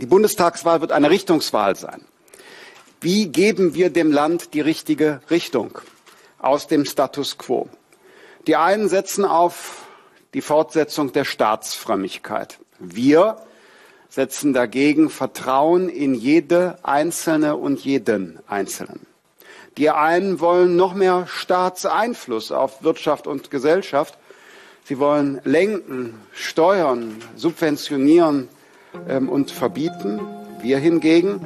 [0.00, 2.02] Die Bundestagswahl wird eine Richtungswahl sein.
[3.02, 5.78] Wie geben wir dem Land die richtige Richtung
[6.38, 7.68] aus dem Status quo?
[8.46, 9.82] Die einen setzen auf
[10.32, 12.58] die Fortsetzung der Staatsfrömmigkeit.
[12.78, 13.36] Wir
[14.08, 19.06] setzen dagegen Vertrauen in jede Einzelne und jeden Einzelnen.
[19.76, 24.16] Die einen wollen noch mehr Staatseinfluss auf Wirtschaft und Gesellschaft.
[24.84, 28.48] Sie wollen lenken, steuern, subventionieren
[29.08, 30.20] ähm, und verbieten.
[30.60, 31.40] Wir hingegen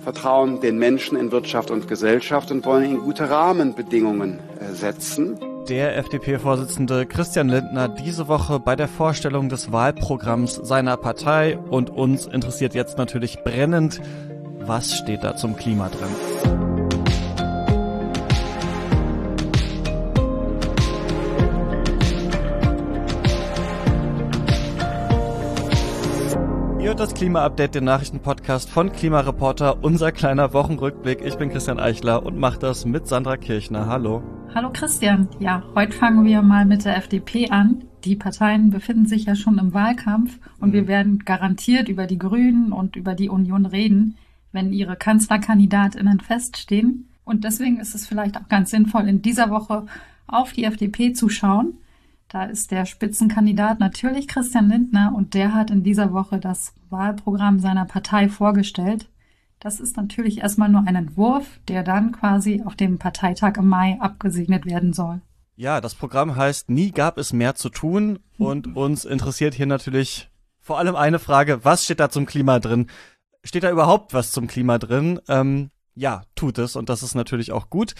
[0.00, 5.38] vertrauen den Menschen in Wirtschaft und Gesellschaft und wollen ihnen gute Rahmenbedingungen äh, setzen.
[5.68, 12.26] Der FDP-Vorsitzende Christian Lindner diese Woche bei der Vorstellung des Wahlprogramms seiner Partei und uns
[12.26, 14.00] interessiert jetzt natürlich brennend,
[14.58, 16.31] was steht da zum Klima drin.
[26.92, 31.22] Hört das Klima-Update, den Nachrichtenpodcast von Klimareporter, unser kleiner Wochenrückblick.
[31.24, 33.86] Ich bin Christian Eichler und mache das mit Sandra Kirchner.
[33.86, 34.22] Hallo.
[34.54, 35.26] Hallo Christian.
[35.38, 37.84] Ja, heute fangen wir mal mit der FDP an.
[38.04, 40.72] Die Parteien befinden sich ja schon im Wahlkampf und mhm.
[40.74, 44.18] wir werden garantiert über die Grünen und über die Union reden,
[44.52, 47.08] wenn ihre Kanzlerkandidatinnen feststehen.
[47.24, 49.86] Und deswegen ist es vielleicht auch ganz sinnvoll, in dieser Woche
[50.26, 51.78] auf die FDP zu schauen
[52.32, 57.58] da ist der Spitzenkandidat natürlich Christian Lindner und der hat in dieser Woche das Wahlprogramm
[57.58, 59.10] seiner Partei vorgestellt.
[59.60, 63.98] Das ist natürlich erstmal nur ein Entwurf, der dann quasi auf dem Parteitag im Mai
[64.00, 65.20] abgesegnet werden soll.
[65.56, 70.30] Ja, das Programm heißt Nie gab es mehr zu tun und uns interessiert hier natürlich
[70.58, 72.86] vor allem eine Frage, was steht da zum Klima drin?
[73.44, 75.20] Steht da überhaupt was zum Klima drin?
[75.28, 77.94] Ähm, ja, tut es und das ist natürlich auch gut.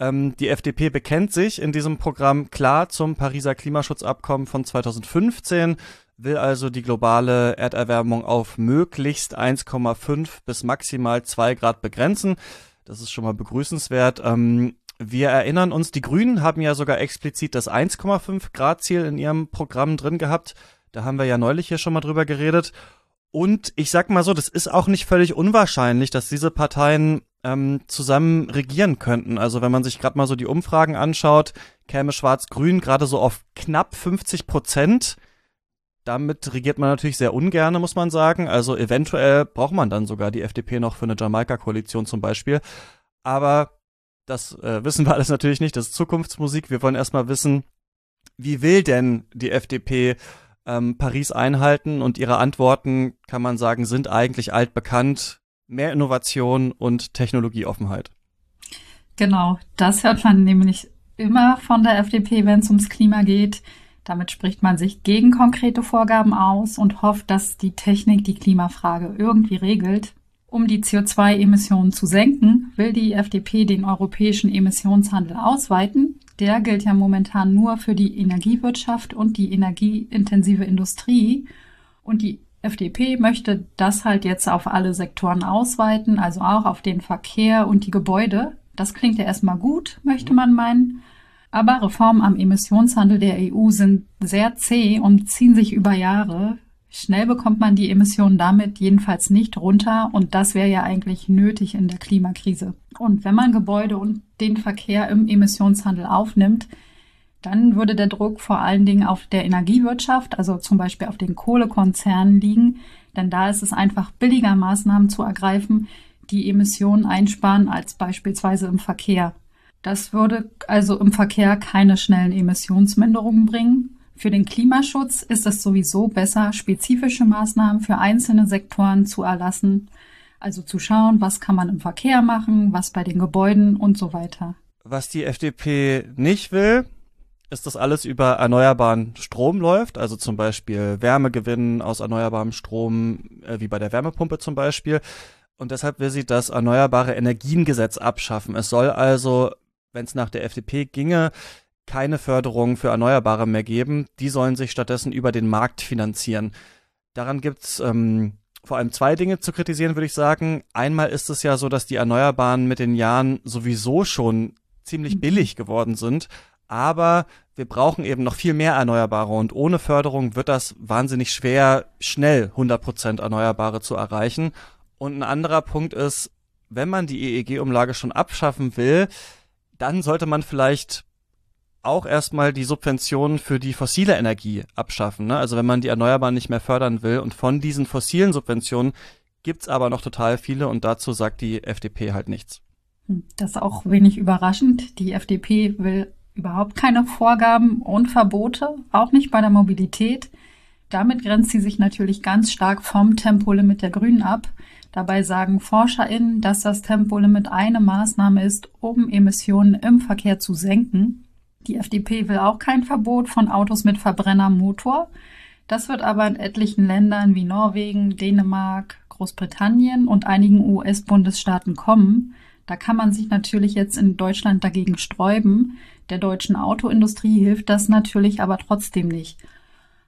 [0.00, 5.76] Ähm, die FDP bekennt sich in diesem Programm klar zum Pariser Klimaschutzabkommen von 2015,
[6.16, 12.36] will also die globale Erderwärmung auf möglichst 1,5 bis maximal 2 Grad begrenzen.
[12.84, 14.22] Das ist schon mal begrüßenswert.
[14.24, 19.18] Ähm, wir erinnern uns, die Grünen haben ja sogar explizit das 1,5 Grad Ziel in
[19.18, 20.54] ihrem Programm drin gehabt.
[20.90, 22.72] Da haben wir ja neulich hier schon mal drüber geredet.
[23.30, 27.80] Und ich sag mal so, das ist auch nicht völlig unwahrscheinlich, dass diese Parteien ähm,
[27.86, 29.38] zusammen regieren könnten.
[29.38, 31.52] Also wenn man sich gerade mal so die Umfragen anschaut,
[31.86, 35.16] käme Schwarz-Grün gerade so auf knapp 50 Prozent.
[36.04, 38.48] Damit regiert man natürlich sehr ungerne, muss man sagen.
[38.48, 42.60] Also eventuell braucht man dann sogar die FDP noch für eine Jamaika-Koalition zum Beispiel.
[43.22, 43.78] Aber
[44.26, 45.76] das äh, wissen wir alles natürlich nicht.
[45.76, 46.70] Das ist Zukunftsmusik.
[46.70, 47.64] Wir wollen erstmal wissen,
[48.36, 50.16] wie will denn die FDP
[50.66, 52.02] ähm, Paris einhalten?
[52.02, 58.10] Und ihre Antworten, kann man sagen, sind eigentlich altbekannt mehr Innovation und Technologieoffenheit.
[59.16, 63.62] Genau, das hört man nämlich immer von der FDP, wenn es ums Klima geht.
[64.04, 69.14] Damit spricht man sich gegen konkrete Vorgaben aus und hofft, dass die Technik die Klimafrage
[69.18, 70.14] irgendwie regelt.
[70.46, 76.20] Um die CO2-Emissionen zu senken, will die FDP den europäischen Emissionshandel ausweiten.
[76.38, 81.46] Der gilt ja momentan nur für die Energiewirtschaft und die energieintensive Industrie.
[82.02, 87.00] Und die FDP möchte das halt jetzt auf alle Sektoren ausweiten, also auch auf den
[87.00, 88.52] Verkehr und die Gebäude.
[88.74, 91.02] Das klingt ja erstmal gut, möchte man meinen.
[91.50, 96.58] Aber Reformen am Emissionshandel der EU sind sehr zäh und ziehen sich über Jahre.
[96.90, 101.74] Schnell bekommt man die Emissionen damit jedenfalls nicht runter und das wäre ja eigentlich nötig
[101.74, 102.74] in der Klimakrise.
[102.98, 106.66] Und wenn man Gebäude und den Verkehr im Emissionshandel aufnimmt,
[107.42, 111.34] dann würde der Druck vor allen Dingen auf der Energiewirtschaft, also zum Beispiel auf den
[111.34, 112.80] Kohlekonzernen liegen,
[113.16, 115.88] denn da ist es einfach billiger, Maßnahmen zu ergreifen,
[116.30, 119.34] die Emissionen einsparen, als beispielsweise im Verkehr.
[119.82, 123.96] Das würde also im Verkehr keine schnellen Emissionsminderungen bringen.
[124.16, 129.88] Für den Klimaschutz ist es sowieso besser, spezifische Maßnahmen für einzelne Sektoren zu erlassen,
[130.40, 134.12] also zu schauen, was kann man im Verkehr machen, was bei den Gebäuden und so
[134.12, 134.56] weiter.
[134.84, 136.84] Was die FDP nicht will,
[137.50, 143.60] ist das alles über erneuerbaren Strom läuft, also zum Beispiel Wärmegewinn aus erneuerbarem Strom, äh,
[143.60, 145.00] wie bei der Wärmepumpe zum Beispiel.
[145.56, 148.54] Und deshalb will sie das Erneuerbare Energiengesetz abschaffen.
[148.54, 149.50] Es soll also,
[149.92, 151.32] wenn es nach der FDP ginge,
[151.84, 154.06] keine Förderung für Erneuerbare mehr geben.
[154.20, 156.52] Die sollen sich stattdessen über den Markt finanzieren.
[157.14, 160.62] Daran gibt's ähm, vor allem zwei Dinge zu kritisieren, würde ich sagen.
[160.74, 164.54] Einmal ist es ja so, dass die Erneuerbaren mit den Jahren sowieso schon
[164.84, 165.20] ziemlich mhm.
[165.20, 166.28] billig geworden sind
[166.68, 167.26] aber
[167.56, 172.52] wir brauchen eben noch viel mehr Erneuerbare und ohne Förderung wird das wahnsinnig schwer, schnell
[172.56, 174.52] 100% Erneuerbare zu erreichen.
[174.98, 176.30] Und ein anderer Punkt ist,
[176.70, 179.08] wenn man die EEG-Umlage schon abschaffen will,
[179.78, 181.04] dann sollte man vielleicht
[181.82, 185.26] auch erstmal die Subventionen für die fossile Energie abschaffen.
[185.26, 185.36] Ne?
[185.36, 188.92] Also wenn man die Erneuerbaren nicht mehr fördern will und von diesen fossilen Subventionen
[189.42, 192.60] gibt's aber noch total viele und dazu sagt die FDP halt nichts.
[193.06, 194.98] Hm, das ist auch wenig überraschend.
[194.98, 200.30] Die FDP will überhaupt keine Vorgaben und Verbote, auch nicht bei der Mobilität.
[200.88, 204.48] Damit grenzt sie sich natürlich ganz stark vom Tempolimit der Grünen ab.
[204.92, 211.24] Dabei sagen ForscherInnen, dass das Tempolimit eine Maßnahme ist, um Emissionen im Verkehr zu senken.
[211.66, 215.10] Die FDP will auch kein Verbot von Autos mit Verbrennermotor.
[215.66, 222.34] Das wird aber in etlichen Ländern wie Norwegen, Dänemark, Großbritannien und einigen US-Bundesstaaten kommen.
[222.68, 225.78] Da kann man sich natürlich jetzt in Deutschland dagegen sträuben.
[226.10, 229.38] Der deutschen Autoindustrie hilft das natürlich aber trotzdem nicht.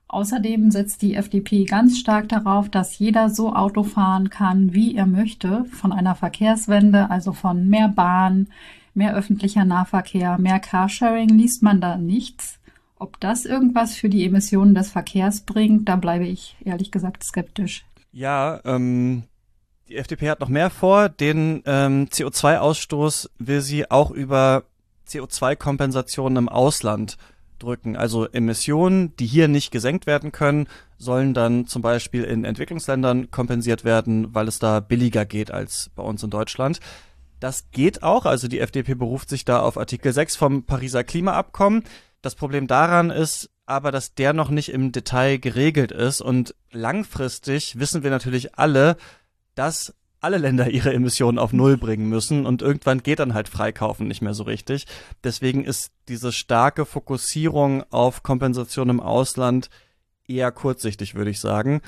[0.09, 5.07] Außerdem setzt die FDP ganz stark darauf, dass jeder so Auto fahren kann, wie er
[5.07, 5.65] möchte.
[5.73, 8.49] Von einer Verkehrswende, also von mehr Bahn,
[8.93, 12.59] mehr öffentlicher Nahverkehr, mehr Carsharing liest man da nichts.
[12.99, 17.87] Ob das irgendwas für die Emissionen des Verkehrs bringt, da bleibe ich ehrlich gesagt skeptisch.
[18.13, 19.23] Ja, ähm,
[19.91, 21.09] die FDP hat noch mehr vor.
[21.09, 24.65] Den ähm, CO2-Ausstoß will sie auch über
[25.09, 27.17] CO2-Kompensationen im Ausland
[27.59, 27.97] drücken.
[27.97, 33.85] Also Emissionen, die hier nicht gesenkt werden können, sollen dann zum Beispiel in Entwicklungsländern kompensiert
[33.85, 36.81] werden, weil es da billiger geht als bei uns in Deutschland.
[37.41, 41.85] Das geht auch, also die FDP beruft sich da auf Artikel 6 vom Pariser Klimaabkommen.
[42.23, 47.79] Das Problem daran ist aber, dass der noch nicht im Detail geregelt ist und langfristig
[47.79, 48.97] wissen wir natürlich alle,
[49.55, 54.07] dass alle Länder ihre Emissionen auf Null bringen müssen und irgendwann geht dann halt Freikaufen
[54.07, 54.87] nicht mehr so richtig.
[55.25, 59.71] Deswegen ist diese starke Fokussierung auf Kompensation im Ausland
[60.27, 61.81] eher kurzsichtig, würde ich sagen.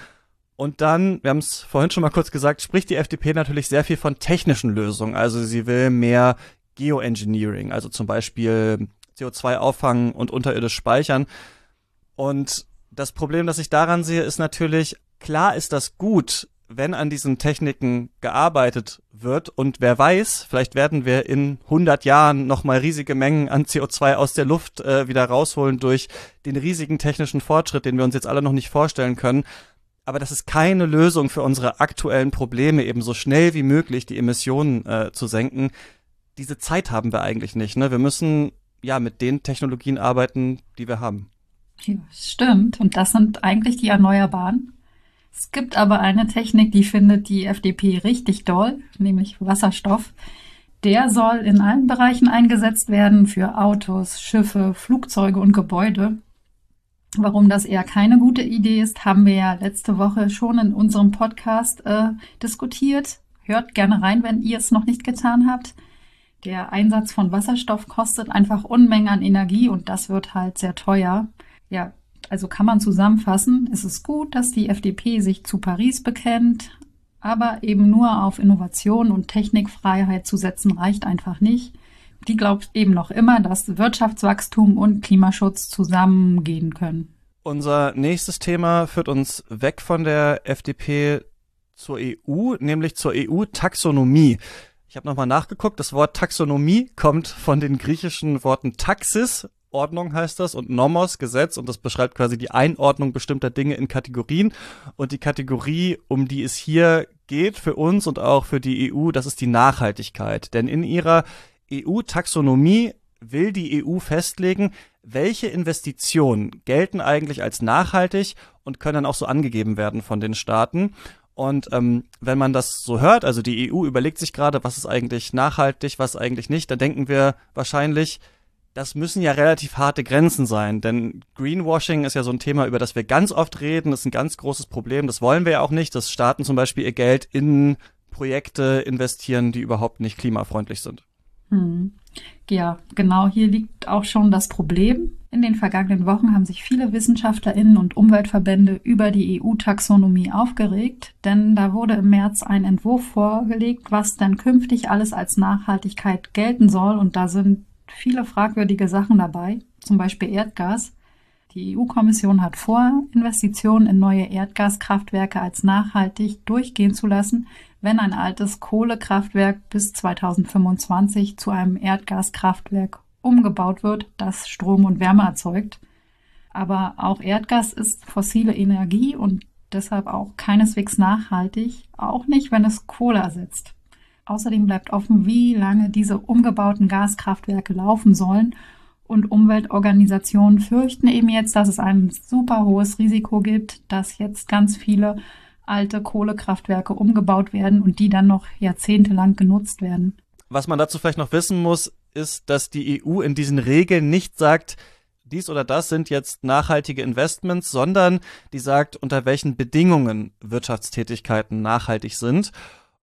[0.57, 3.85] Und dann, wir haben es vorhin schon mal kurz gesagt, spricht die FDP natürlich sehr
[3.85, 5.15] viel von technischen Lösungen.
[5.15, 6.37] Also sie will mehr
[6.75, 8.89] Geoengineering, also zum Beispiel
[9.19, 11.27] CO2 auffangen und unterirdisch speichern.
[12.17, 17.11] Und das Problem, das ich daran sehe, ist natürlich, klar ist das gut, wenn an
[17.11, 23.15] diesen Techniken gearbeitet wird und wer weiß, vielleicht werden wir in 100 Jahren nochmal riesige
[23.15, 26.09] Mengen an CO2 aus der Luft äh, wieder rausholen durch
[26.47, 29.45] den riesigen technischen Fortschritt, den wir uns jetzt alle noch nicht vorstellen können.
[30.05, 34.19] Aber das ist keine Lösung für unsere aktuellen Probleme, eben so schnell wie möglich die
[34.19, 35.71] Emissionen äh, zu senken.
[36.39, 37.77] Diese Zeit haben wir eigentlich nicht.
[37.77, 37.91] Ne?
[37.91, 38.53] Wir müssen
[38.83, 41.31] ja mit den Technologien arbeiten, die wir haben.
[41.85, 42.81] Ja, stimmt.
[42.81, 44.73] Und das sind eigentlich die Erneuerbaren.
[45.33, 50.13] Es gibt aber eine Technik, die findet die FDP richtig doll, nämlich Wasserstoff.
[50.85, 56.19] Der soll in allen Bereichen eingesetzt werden für Autos, Schiffe, Flugzeuge und Gebäude.
[57.17, 61.11] Warum das eher keine gute Idee ist, haben wir ja letzte Woche schon in unserem
[61.11, 62.09] Podcast äh,
[62.43, 63.21] diskutiert.
[63.45, 65.75] Hört gerne rein, wenn ihr es noch nicht getan habt.
[66.45, 71.29] Der Einsatz von Wasserstoff kostet einfach Unmengen an Energie und das wird halt sehr teuer.
[71.69, 71.93] Ja,
[72.31, 76.71] also kann man zusammenfassen, es ist gut, dass die FDP sich zu Paris bekennt,
[77.21, 81.75] aber eben nur auf Innovation und Technikfreiheit zu setzen reicht einfach nicht.
[82.29, 87.13] Die glaubt eben noch immer, dass Wirtschaftswachstum und Klimaschutz zusammengehen können.
[87.43, 91.23] Unser nächstes Thema führt uns weg von der FDP
[91.75, 94.39] zur EU, nämlich zur EU-Taxonomie.
[94.89, 100.39] Ich habe nochmal nachgeguckt, das Wort Taxonomie kommt von den griechischen Worten Taxis, Ordnung heißt
[100.41, 104.53] das und Nomos Gesetz und das beschreibt quasi die Einordnung bestimmter Dinge in Kategorien
[104.97, 109.11] und die Kategorie, um die es hier geht für uns und auch für die EU,
[109.11, 111.25] das ist die Nachhaltigkeit, denn in ihrer
[111.73, 119.15] EU-Taxonomie will die EU festlegen, welche Investitionen gelten eigentlich als nachhaltig und können dann auch
[119.15, 120.95] so angegeben werden von den Staaten.
[121.35, 124.87] Und ähm, wenn man das so hört, also die EU überlegt sich gerade, was ist
[124.87, 128.21] eigentlich nachhaltig, was eigentlich nicht, dann denken wir wahrscheinlich,
[128.75, 132.79] das müssen ja relativ harte Grenzen sein, denn Greenwashing ist ja so ein Thema, über
[132.79, 133.91] das wir ganz oft reden.
[133.91, 135.07] Das ist ein ganz großes Problem.
[135.07, 137.77] Das wollen wir ja auch nicht, dass Staaten zum Beispiel ihr Geld in
[138.11, 141.05] Projekte investieren, die überhaupt nicht klimafreundlich sind.
[141.51, 141.93] Hm.
[142.51, 145.13] Ja, genau hier liegt auch schon das Problem.
[145.31, 151.57] In den vergangenen Wochen haben sich viele Wissenschaftlerinnen und Umweltverbände über die EU-Taxonomie aufgeregt, denn
[151.57, 156.99] da wurde im März ein Entwurf vorgelegt, was dann künftig alles als Nachhaltigkeit gelten soll.
[156.99, 157.65] Und da sind
[157.97, 160.93] viele fragwürdige Sachen dabei, zum Beispiel Erdgas.
[161.55, 167.47] Die EU-Kommission hat vor, Investitionen in neue Erdgaskraftwerke als nachhaltig durchgehen zu lassen,
[167.83, 175.25] wenn ein altes Kohlekraftwerk bis 2025 zu einem Erdgaskraftwerk umgebaut wird, das Strom und Wärme
[175.25, 175.79] erzeugt.
[176.53, 182.87] Aber auch Erdgas ist fossile Energie und deshalb auch keineswegs nachhaltig, auch nicht, wenn es
[182.87, 183.75] Kohle ersetzt.
[184.25, 188.55] Außerdem bleibt offen, wie lange diese umgebauten Gaskraftwerke laufen sollen.
[189.05, 194.77] Und Umweltorganisationen fürchten eben jetzt, dass es ein super hohes Risiko gibt, dass jetzt ganz
[194.77, 195.17] viele
[195.67, 200.17] alte Kohlekraftwerke umgebaut werden und die dann noch jahrzehntelang genutzt werden.
[200.49, 204.39] Was man dazu vielleicht noch wissen muss, ist, dass die EU in diesen Regeln nicht
[204.39, 204.77] sagt,
[205.25, 208.21] dies oder das sind jetzt nachhaltige Investments, sondern
[208.53, 212.53] die sagt, unter welchen Bedingungen Wirtschaftstätigkeiten nachhaltig sind.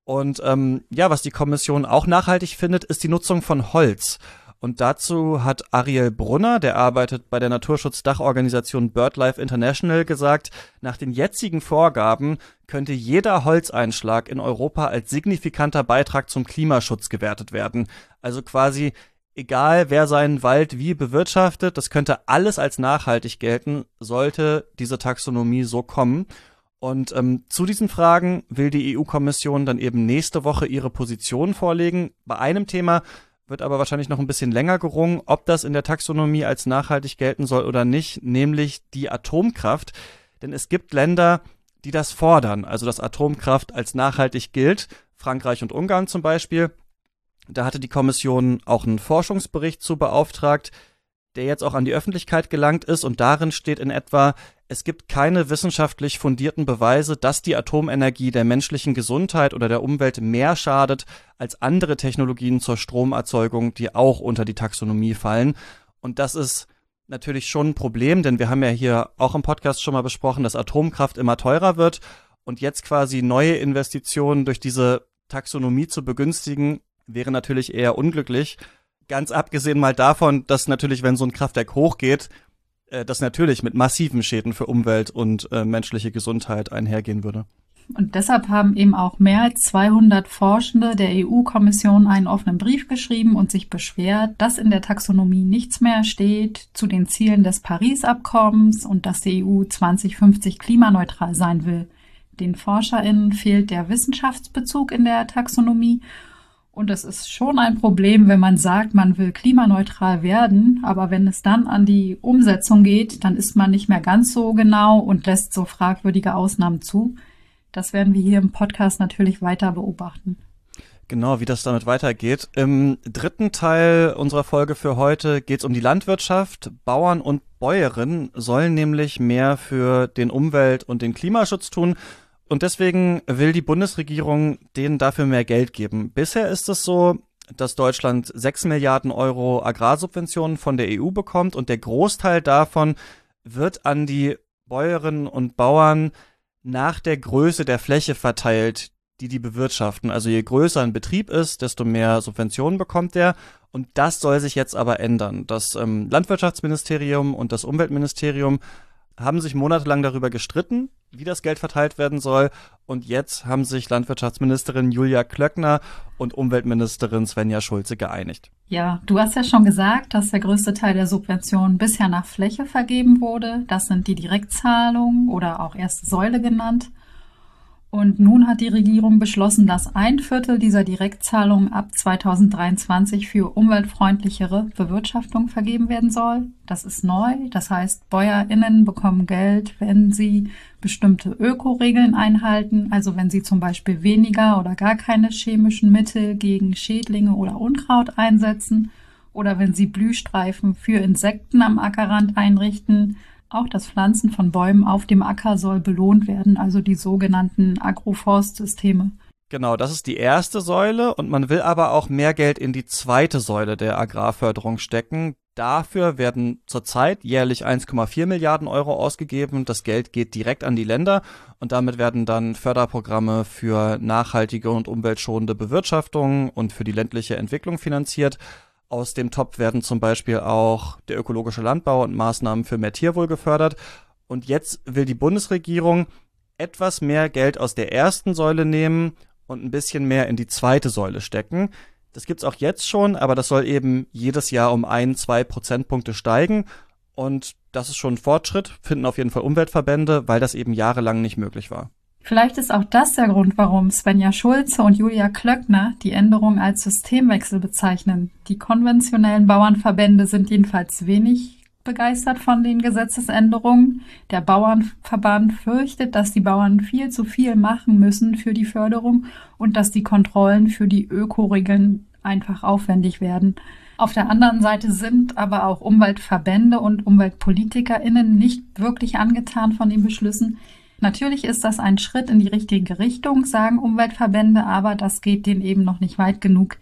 [0.09, 4.17] Und ähm, ja, was die Kommission auch nachhaltig findet, ist die Nutzung von Holz.
[4.57, 10.49] Und dazu hat Ariel Brunner, der arbeitet bei der Naturschutzdachorganisation BirdLife International, gesagt,
[10.81, 17.51] nach den jetzigen Vorgaben könnte jeder Holzeinschlag in Europa als signifikanter Beitrag zum Klimaschutz gewertet
[17.51, 17.87] werden.
[18.19, 18.93] Also quasi
[19.35, 25.65] egal, wer seinen Wald wie bewirtschaftet, das könnte alles als nachhaltig gelten, sollte diese Taxonomie
[25.65, 26.25] so kommen.
[26.79, 32.12] Und ähm, zu diesen Fragen will die EU-Kommission dann eben nächste Woche ihre Position vorlegen.
[32.25, 33.03] Bei einem Thema
[33.48, 37.17] wird aber wahrscheinlich noch ein bisschen länger gerungen, ob das in der Taxonomie als nachhaltig
[37.17, 39.91] gelten soll oder nicht, nämlich die Atomkraft.
[40.41, 41.41] Denn es gibt Länder,
[41.83, 44.88] die das fordern, also dass Atomkraft als nachhaltig gilt.
[45.15, 46.71] Frankreich und Ungarn zum Beispiel.
[47.50, 50.71] Da hatte die Kommission auch einen Forschungsbericht zu beauftragt,
[51.36, 54.36] der jetzt auch an die Öffentlichkeit gelangt ist und darin steht in etwa,
[54.71, 60.21] es gibt keine wissenschaftlich fundierten Beweise, dass die Atomenergie der menschlichen Gesundheit oder der Umwelt
[60.21, 61.05] mehr schadet
[61.39, 65.55] als andere Technologien zur Stromerzeugung, die auch unter die Taxonomie fallen.
[66.01, 66.67] Und das ist
[67.07, 70.43] natürlich schon ein Problem, denn wir haben ja hier auch im Podcast schon mal besprochen,
[70.43, 71.99] dass Atomkraft immer teurer wird
[72.43, 78.59] und jetzt quasi neue Investitionen durch diese Taxonomie zu begünstigen, wäre natürlich eher unglücklich.
[79.07, 82.29] Ganz abgesehen mal davon, dass natürlich, wenn so ein Kraftwerk hochgeht,
[83.05, 87.46] das natürlich mit massiven Schäden für Umwelt und äh, menschliche Gesundheit einhergehen würde.
[87.96, 93.36] Und deshalb haben eben auch mehr als 200 Forschende der EU-Kommission einen offenen Brief geschrieben
[93.36, 98.86] und sich beschwert, dass in der Taxonomie nichts mehr steht zu den Zielen des Paris-Abkommens
[98.86, 101.89] und dass die EU 2050 klimaneutral sein will.
[102.39, 106.01] Den ForscherInnen fehlt der Wissenschaftsbezug in der Taxonomie
[106.79, 111.27] und es ist schon ein Problem, wenn man sagt, man will klimaneutral werden, aber wenn
[111.27, 115.25] es dann an die Umsetzung geht, dann ist man nicht mehr ganz so genau und
[115.25, 117.15] lässt so fragwürdige Ausnahmen zu.
[117.74, 120.38] Das werden wir hier im Podcast natürlich weiter beobachten.
[121.09, 122.48] Genau, wie das damit weitergeht.
[122.55, 126.71] Im dritten Teil unserer Folge für heute geht es um die Landwirtschaft.
[126.86, 131.98] Bauern und Bäuerinnen sollen nämlich mehr für den Umwelt- und den Klimaschutz tun.
[132.50, 136.12] Und deswegen will die Bundesregierung denen dafür mehr Geld geben.
[136.12, 137.20] Bisher ist es so,
[137.56, 142.96] dass Deutschland 6 Milliarden Euro Agrarsubventionen von der EU bekommt und der Großteil davon
[143.44, 146.12] wird an die Bäuerinnen und Bauern
[146.63, 148.91] nach der Größe der Fläche verteilt,
[149.22, 150.10] die die bewirtschaften.
[150.10, 153.36] Also je größer ein Betrieb ist, desto mehr Subventionen bekommt er.
[153.72, 155.46] Und das soll sich jetzt aber ändern.
[155.46, 158.60] Das ähm, Landwirtschaftsministerium und das Umweltministerium
[159.20, 162.49] haben sich monatelang darüber gestritten, wie das Geld verteilt werden soll.
[162.85, 165.79] Und jetzt haben sich Landwirtschaftsministerin Julia Klöckner
[166.17, 168.51] und Umweltministerin Svenja Schulze geeinigt.
[168.67, 172.65] Ja, du hast ja schon gesagt, dass der größte Teil der Subventionen bisher nach Fläche
[172.65, 173.63] vergeben wurde.
[173.67, 176.91] Das sind die Direktzahlungen oder auch erste Säule genannt.
[177.91, 184.69] Und nun hat die Regierung beschlossen, dass ein Viertel dieser Direktzahlungen ab 2023 für umweltfreundlichere
[184.77, 186.48] Bewirtschaftung vergeben werden soll.
[186.67, 187.34] Das ist neu.
[187.50, 192.89] Das heißt, BäuerInnen bekommen Geld, wenn sie bestimmte Ökoregeln einhalten.
[192.91, 198.19] Also wenn sie zum Beispiel weniger oder gar keine chemischen Mittel gegen Schädlinge oder Unkraut
[198.19, 198.91] einsetzen.
[199.34, 203.17] Oder wenn sie Blühstreifen für Insekten am Ackerrand einrichten
[203.50, 209.12] auch das Pflanzen von Bäumen auf dem Acker soll belohnt werden, also die sogenannten Agroforstsysteme.
[209.50, 212.86] Genau, das ist die erste Säule und man will aber auch mehr Geld in die
[212.86, 215.36] zweite Säule der Agrarförderung stecken.
[215.56, 219.65] Dafür werden zurzeit jährlich 1,4 Milliarden Euro ausgegeben.
[219.65, 221.24] Das Geld geht direkt an die Länder
[221.60, 227.79] und damit werden dann Förderprogramme für nachhaltige und umweltschonende Bewirtschaftung und für die ländliche Entwicklung
[227.79, 228.38] finanziert.
[228.89, 233.27] Aus dem Topf werden zum Beispiel auch der ökologische Landbau und Maßnahmen für mehr Tierwohl
[233.27, 233.75] gefördert.
[234.27, 236.08] Und jetzt will die Bundesregierung
[236.58, 239.15] etwas mehr Geld aus der ersten Säule nehmen
[239.46, 241.69] und ein bisschen mehr in die zweite Säule stecken.
[242.13, 246.15] Das gibt's auch jetzt schon, aber das soll eben jedes Jahr um ein, zwei Prozentpunkte
[246.15, 246.65] steigen.
[247.13, 251.22] Und das ist schon ein Fortschritt, finden auf jeden Fall Umweltverbände, weil das eben jahrelang
[251.22, 251.91] nicht möglich war.
[252.21, 256.83] Vielleicht ist auch das der Grund, warum Svenja Schulze und Julia Klöckner die Änderung als
[256.83, 258.29] Systemwechsel bezeichnen.
[258.47, 264.01] Die konventionellen Bauernverbände sind jedenfalls wenig begeistert von den Gesetzesänderungen.
[264.29, 269.25] Der Bauernverband fürchtet, dass die Bauern viel zu viel machen müssen für die Förderung
[269.57, 273.55] und dass die Kontrollen für die Ökoregeln einfach aufwendig werden.
[273.97, 280.03] Auf der anderen Seite sind aber auch Umweltverbände und UmweltpolitikerInnen nicht wirklich angetan von den
[280.03, 280.57] Beschlüssen,
[281.01, 285.62] Natürlich ist das ein Schritt in die richtige Richtung, sagen Umweltverbände, aber das geht denen
[285.62, 286.77] eben noch nicht weit genug.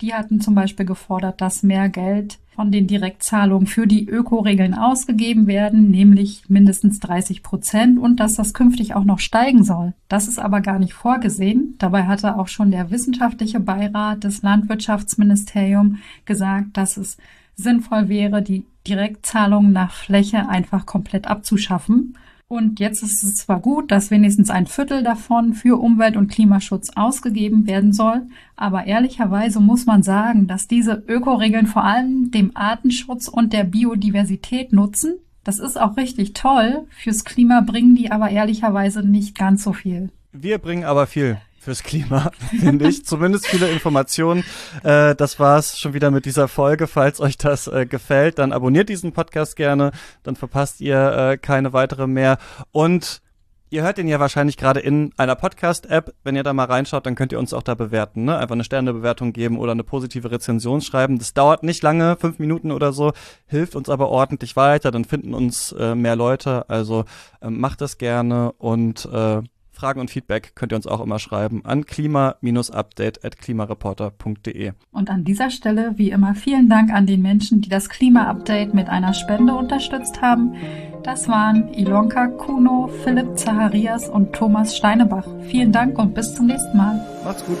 [0.00, 5.46] Die hatten zum Beispiel gefordert, dass mehr Geld von den Direktzahlungen für die Ökoregeln ausgegeben
[5.46, 9.94] werden, nämlich mindestens 30 Prozent und dass das künftig auch noch steigen soll.
[10.08, 11.74] Das ist aber gar nicht vorgesehen.
[11.78, 17.16] Dabei hatte auch schon der wissenschaftliche Beirat des Landwirtschaftsministeriums gesagt, dass es
[17.54, 22.16] sinnvoll wäre, die Direktzahlungen nach Fläche einfach komplett abzuschaffen.
[22.50, 26.88] Und jetzt ist es zwar gut, dass wenigstens ein Viertel davon für Umwelt- und Klimaschutz
[26.96, 28.22] ausgegeben werden soll,
[28.56, 34.72] aber ehrlicherweise muss man sagen, dass diese Ökoregeln vor allem dem Artenschutz und der Biodiversität
[34.72, 35.18] nutzen.
[35.44, 36.86] Das ist auch richtig toll.
[36.88, 40.08] Fürs Klima bringen die aber ehrlicherweise nicht ganz so viel.
[40.32, 43.04] Wir bringen aber viel fürs Klima, finde ich.
[43.04, 44.44] Zumindest viele Informationen.
[44.82, 46.86] Äh, das war's schon wieder mit dieser Folge.
[46.86, 49.92] Falls euch das äh, gefällt, dann abonniert diesen Podcast gerne.
[50.22, 52.38] Dann verpasst ihr äh, keine weitere mehr.
[52.72, 53.22] Und
[53.70, 56.14] Ihr hört den ja wahrscheinlich gerade in einer Podcast-App.
[56.24, 58.24] Wenn ihr da mal reinschaut, dann könnt ihr uns auch da bewerten.
[58.24, 58.38] Ne?
[58.38, 61.18] Einfach eine Sternebewertung geben oder eine positive Rezension schreiben.
[61.18, 63.12] Das dauert nicht lange, fünf Minuten oder so,
[63.46, 64.90] hilft uns aber ordentlich weiter.
[64.90, 66.70] Dann finden uns äh, mehr Leute.
[66.70, 67.04] Also
[67.42, 69.42] äh, macht das gerne und äh,
[69.78, 74.72] Fragen und Feedback könnt ihr uns auch immer schreiben an klima-update.klimareporter.de.
[74.90, 78.88] Und an dieser Stelle, wie immer, vielen Dank an den Menschen, die das Klima-Update mit
[78.88, 80.56] einer Spende unterstützt haben.
[81.04, 85.28] Das waren Ilonka Kuno, Philipp Zacharias und Thomas Steinebach.
[85.48, 87.06] Vielen Dank und bis zum nächsten Mal.
[87.22, 87.60] Macht's gut.